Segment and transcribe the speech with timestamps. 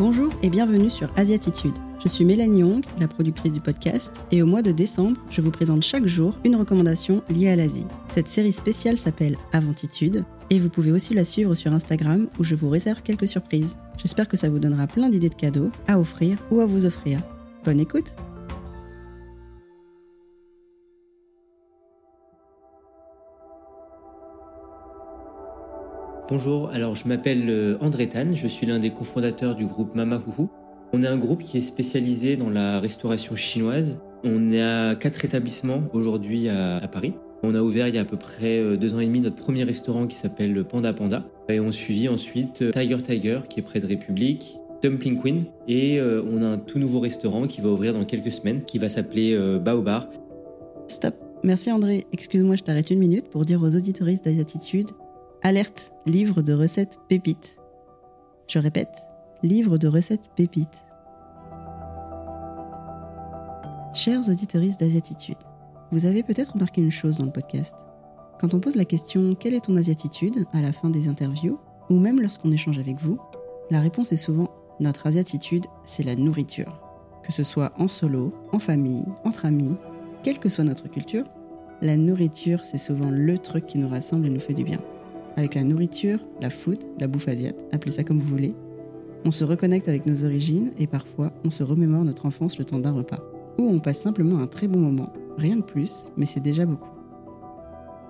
[0.00, 1.74] Bonjour et bienvenue sur Asiatitude.
[2.02, 5.50] Je suis Mélanie Hong, la productrice du podcast, et au mois de décembre, je vous
[5.50, 7.84] présente chaque jour une recommandation liée à l'Asie.
[8.08, 12.54] Cette série spéciale s'appelle Aventitude, et vous pouvez aussi la suivre sur Instagram où je
[12.54, 13.76] vous réserve quelques surprises.
[13.98, 17.20] J'espère que ça vous donnera plein d'idées de cadeaux à offrir ou à vous offrir.
[17.66, 18.14] Bonne écoute
[26.30, 30.22] Bonjour, alors je m'appelle euh, André Tan, je suis l'un des cofondateurs du groupe Mama
[30.24, 30.46] Huhu.
[30.92, 34.00] On est un groupe qui est spécialisé dans la restauration chinoise.
[34.22, 37.14] On à quatre établissements aujourd'hui à, Paris.
[37.42, 39.34] On a ouvert il y a à peu près euh, deux ans et demi notre
[39.34, 41.24] premier restaurant qui s'appelle Panda Panda.
[41.48, 46.00] Et on suivit ensuite euh, Tiger Tiger qui est près de République, Dumpling Queen et
[46.00, 49.36] on a un tout nouveau restaurant qui va ouvrir dans quelques semaines qui va s'appeler
[49.58, 50.06] Baobar.
[50.86, 51.16] Stop.
[51.42, 52.06] Merci André.
[52.12, 54.90] Excuse-moi, je t'arrête une minute pour dire aux auditoristes d'Attitude
[55.42, 57.56] Alerte, livre de recettes pépites.
[58.46, 59.06] Je répète,
[59.42, 60.84] livre de recettes pépites.
[63.94, 65.38] Chers auditeurs d'Asiatitude,
[65.92, 67.74] vous avez peut-être remarqué une chose dans le podcast.
[68.38, 71.98] Quand on pose la question Quelle est ton Asiatitude à la fin des interviews, ou
[71.98, 73.18] même lorsqu'on échange avec vous,
[73.70, 76.82] la réponse est souvent Notre Asiatitude, c'est la nourriture.
[77.22, 79.74] Que ce soit en solo, en famille, entre amis,
[80.22, 81.24] quelle que soit notre culture,
[81.80, 84.80] la nourriture, c'est souvent le truc qui nous rassemble et nous fait du bien.
[85.40, 88.54] Avec la nourriture, la food, la bouffe asiate, appelez ça comme vous voulez,
[89.24, 92.78] on se reconnecte avec nos origines et parfois on se remémore notre enfance le temps
[92.78, 93.22] d'un repas.
[93.56, 96.90] Ou on passe simplement un très bon moment, rien de plus, mais c'est déjà beaucoup.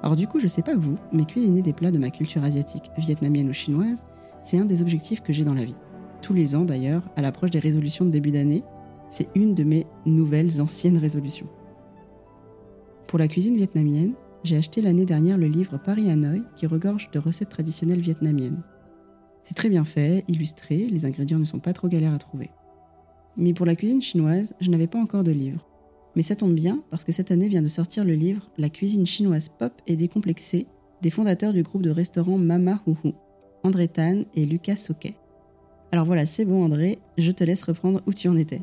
[0.03, 2.91] Alors du coup, je sais pas vous, mais cuisiner des plats de ma culture asiatique,
[2.99, 4.09] vietnamienne ou chinoise,
[4.43, 5.77] c'est un des objectifs que j'ai dans la vie.
[6.23, 8.65] Tous les ans d'ailleurs, à l'approche des résolutions de début d'année,
[9.09, 11.47] c'est une de mes nouvelles anciennes résolutions.
[13.07, 17.19] Pour la cuisine vietnamienne, j'ai acheté l'année dernière le livre Paris Hanoï qui regorge de
[17.19, 18.63] recettes traditionnelles vietnamiennes.
[19.45, 22.51] C'est très bien fait, illustré, les ingrédients ne sont pas trop galères à trouver.
[23.37, 25.67] Mais pour la cuisine chinoise, je n'avais pas encore de livre.
[26.17, 29.07] Mais ça tombe bien parce que cette année vient de sortir le livre La cuisine
[29.07, 30.67] chinoise pop et décomplexée
[31.03, 33.13] des fondateurs du groupe de restaurants Mama Huhu,
[33.63, 35.17] André Tan et Lucas Soquet.
[35.93, 38.63] Alors voilà, c'est bon André, je te laisse reprendre où tu en étais.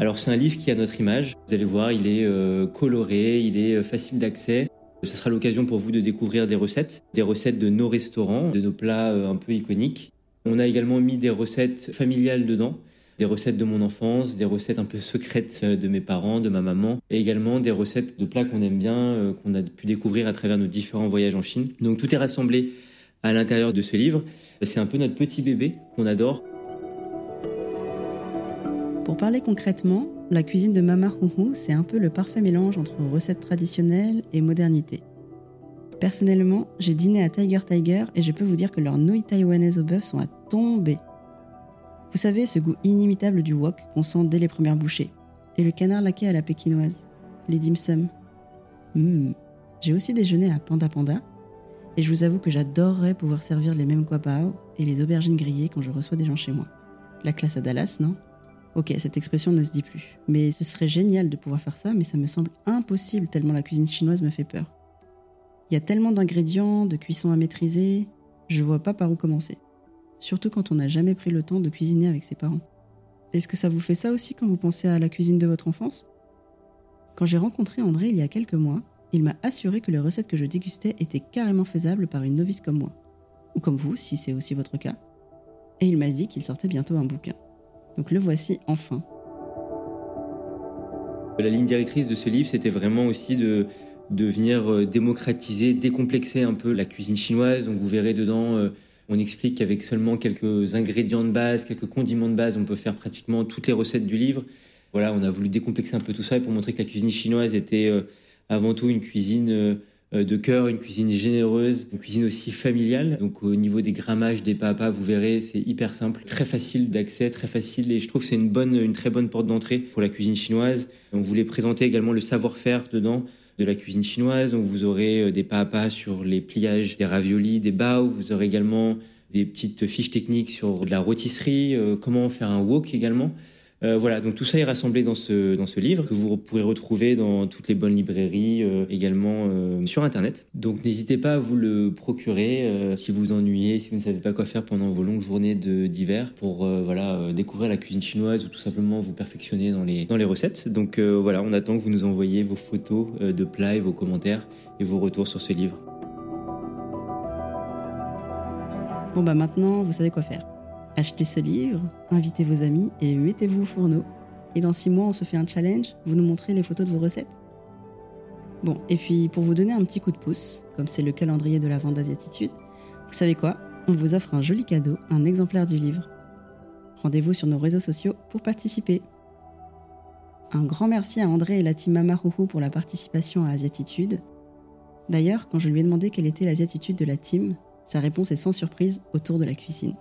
[0.00, 1.36] Alors c'est un livre qui a notre image.
[1.48, 4.70] Vous allez voir, il est euh, coloré, il est euh, facile d'accès.
[5.02, 8.60] Ce sera l'occasion pour vous de découvrir des recettes, des recettes de nos restaurants, de
[8.60, 10.12] nos plats euh, un peu iconiques.
[10.44, 12.78] On a également mis des recettes familiales dedans,
[13.18, 16.62] des recettes de mon enfance, des recettes un peu secrètes de mes parents, de ma
[16.62, 20.32] maman, et également des recettes de plats qu'on aime bien, qu'on a pu découvrir à
[20.32, 21.70] travers nos différents voyages en Chine.
[21.80, 22.70] Donc tout est rassemblé
[23.24, 24.22] à l'intérieur de ce livre.
[24.62, 26.44] C'est un peu notre petit bébé qu'on adore.
[29.08, 33.02] Pour parler concrètement, la cuisine de Mama Huhu, c'est un peu le parfait mélange entre
[33.10, 35.02] recettes traditionnelles et modernité.
[35.98, 39.78] Personnellement, j'ai dîné à Tiger Tiger et je peux vous dire que leurs nouilles taïwanaises
[39.78, 40.98] au bœuf sont à tomber.
[42.12, 45.10] Vous savez, ce goût inimitable du wok qu'on sent dès les premières bouchées.
[45.56, 47.06] Et le canard laqué à la pékinoise,
[47.48, 48.08] les dim sum.
[48.94, 49.30] Mmh.
[49.80, 51.22] J'ai aussi déjeuné à Panda Panda.
[51.96, 55.70] Et je vous avoue que j'adorerais pouvoir servir les mêmes guapao et les aubergines grillées
[55.70, 56.66] quand je reçois des gens chez moi.
[57.24, 58.14] La classe à Dallas, non?
[58.78, 60.20] Ok, cette expression ne se dit plus.
[60.28, 63.64] Mais ce serait génial de pouvoir faire ça, mais ça me semble impossible tellement la
[63.64, 64.72] cuisine chinoise me fait peur.
[65.68, 68.06] Il y a tellement d'ingrédients, de cuissons à maîtriser,
[68.46, 69.58] je vois pas par où commencer.
[70.20, 72.60] Surtout quand on n'a jamais pris le temps de cuisiner avec ses parents.
[73.32, 75.66] Est-ce que ça vous fait ça aussi quand vous pensez à la cuisine de votre
[75.66, 76.06] enfance?
[77.16, 78.80] Quand j'ai rencontré André il y a quelques mois,
[79.12, 82.60] il m'a assuré que les recettes que je dégustais étaient carrément faisables par une novice
[82.60, 82.92] comme moi.
[83.56, 84.94] Ou comme vous, si c'est aussi votre cas.
[85.80, 87.34] Et il m'a dit qu'il sortait bientôt un bouquin.
[87.98, 89.02] Donc le voici enfin.
[91.40, 93.66] La ligne directrice de ce livre, c'était vraiment aussi de,
[94.10, 97.66] de venir euh, démocratiser, décomplexer un peu la cuisine chinoise.
[97.66, 98.68] Donc vous verrez dedans, euh,
[99.08, 102.94] on explique qu'avec seulement quelques ingrédients de base, quelques condiments de base, on peut faire
[102.94, 104.44] pratiquement toutes les recettes du livre.
[104.92, 107.56] Voilà, on a voulu décomplexer un peu tout ça pour montrer que la cuisine chinoise
[107.56, 108.02] était euh,
[108.48, 109.80] avant tout une cuisine
[110.12, 113.18] de cœur, une cuisine généreuse, une cuisine aussi familiale.
[113.20, 117.30] Donc au niveau des grammages des papas, vous verrez, c'est hyper simple, très facile d'accès,
[117.30, 120.00] très facile et je trouve que c'est une bonne, une très bonne porte d'entrée pour
[120.00, 120.88] la cuisine chinoise.
[121.12, 123.24] On voulait présenter également le savoir-faire dedans
[123.58, 124.52] de la cuisine chinoise.
[124.52, 128.08] Donc vous aurez euh, des papas sur les pliages des raviolis, des bao.
[128.08, 128.96] Vous aurez également
[129.32, 133.32] des petites fiches techniques sur de la rôtisserie, euh, comment faire un wok également.
[133.84, 136.62] Euh, voilà, donc tout ça est rassemblé dans ce, dans ce livre que vous pourrez
[136.62, 140.46] retrouver dans toutes les bonnes librairies, euh, également euh, sur Internet.
[140.54, 142.48] Donc n'hésitez pas à vous le procurer
[142.96, 145.54] si vous vous ennuyez, si vous ne savez pas quoi faire pendant vos longues journées
[145.54, 150.16] d'hiver pour voilà découvrir la cuisine chinoise ou tout simplement vous perfectionner dans les, dans
[150.16, 150.68] les recettes.
[150.68, 154.46] Donc voilà, on attend que vous nous envoyiez vos photos de plats et vos commentaires
[154.80, 155.78] et vos retours sur ce livre.
[159.14, 160.57] Bon bah maintenant, vous savez quoi faire.
[160.98, 161.80] Achetez ce livre,
[162.10, 164.02] invitez vos amis et mettez-vous au fourneau.
[164.56, 166.90] Et dans six mois, on se fait un challenge, vous nous montrez les photos de
[166.90, 167.28] vos recettes
[168.64, 171.60] Bon, et puis pour vous donner un petit coup de pouce, comme c'est le calendrier
[171.60, 173.58] de la vente d'Asiatitude, vous savez quoi?
[173.86, 176.08] On vous offre un joli cadeau, un exemplaire du livre.
[177.00, 179.00] Rendez-vous sur nos réseaux sociaux pour participer.
[180.50, 184.18] Un grand merci à André et la team Mamarouhou pour la participation à Asiatitude.
[185.08, 187.54] D'ailleurs, quand je lui ai demandé quelle était l'asiatitude de la team,
[187.84, 189.94] sa réponse est sans surprise autour de la cuisine.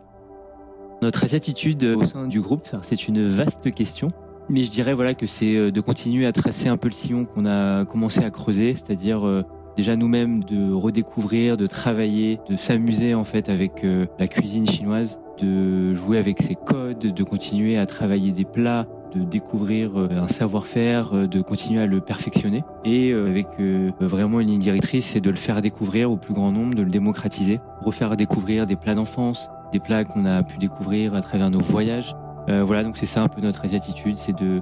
[1.01, 4.09] Notre asiatitude au sein du groupe, c'est une vaste question.
[4.49, 7.25] Mais je dirais voilà que c'est euh, de continuer à tracer un peu le sillon
[7.25, 9.43] qu'on a commencé à creuser, c'est-à-dire euh,
[9.75, 15.19] déjà nous-mêmes de redécouvrir, de travailler, de s'amuser en fait avec euh, la cuisine chinoise,
[15.39, 21.27] de jouer avec ses codes, de continuer à travailler des plats, de découvrir un savoir-faire,
[21.27, 22.63] de continuer à le perfectionner.
[22.83, 23.47] Et avec
[24.01, 26.89] vraiment une ligne directrice, c'est de le faire découvrir au plus grand nombre, de le
[26.89, 31.59] démocratiser, refaire découvrir des plats d'enfance, des plats qu'on a pu découvrir à travers nos
[31.59, 32.15] voyages,
[32.49, 34.61] euh, voilà, donc c'est ça un peu notre attitude, c'est de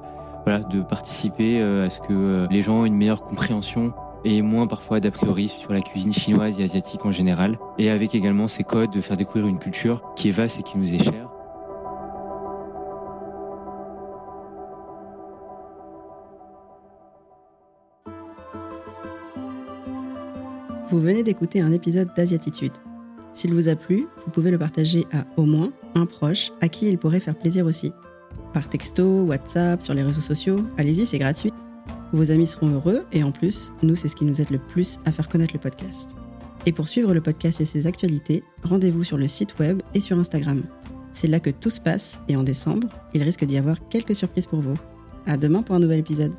[0.69, 3.93] de participer euh, à ce que euh, les gens aient une meilleure compréhension
[4.23, 8.15] et moins parfois d'a priori sur la cuisine chinoise et asiatique en général, et avec
[8.15, 11.03] également ces codes de faire découvrir une culture qui est vaste et qui nous est
[11.03, 11.29] chère.
[20.89, 22.73] Vous venez d'écouter un épisode d'Asiatitude.
[23.35, 26.89] S'il vous a plu, vous pouvez le partager à au moins un proche à qui
[26.89, 27.91] il pourrait faire plaisir aussi.
[28.53, 31.51] Par texto, WhatsApp, sur les réseaux sociaux, allez-y, c'est gratuit.
[32.13, 34.99] Vos amis seront heureux et en plus, nous, c'est ce qui nous aide le plus
[35.03, 36.11] à faire connaître le podcast.
[36.65, 40.17] Et pour suivre le podcast et ses actualités, rendez-vous sur le site web et sur
[40.17, 40.63] Instagram.
[41.11, 44.47] C'est là que tout se passe et en décembre, il risque d'y avoir quelques surprises
[44.47, 44.77] pour vous.
[45.25, 46.31] À demain pour un nouvel épisode.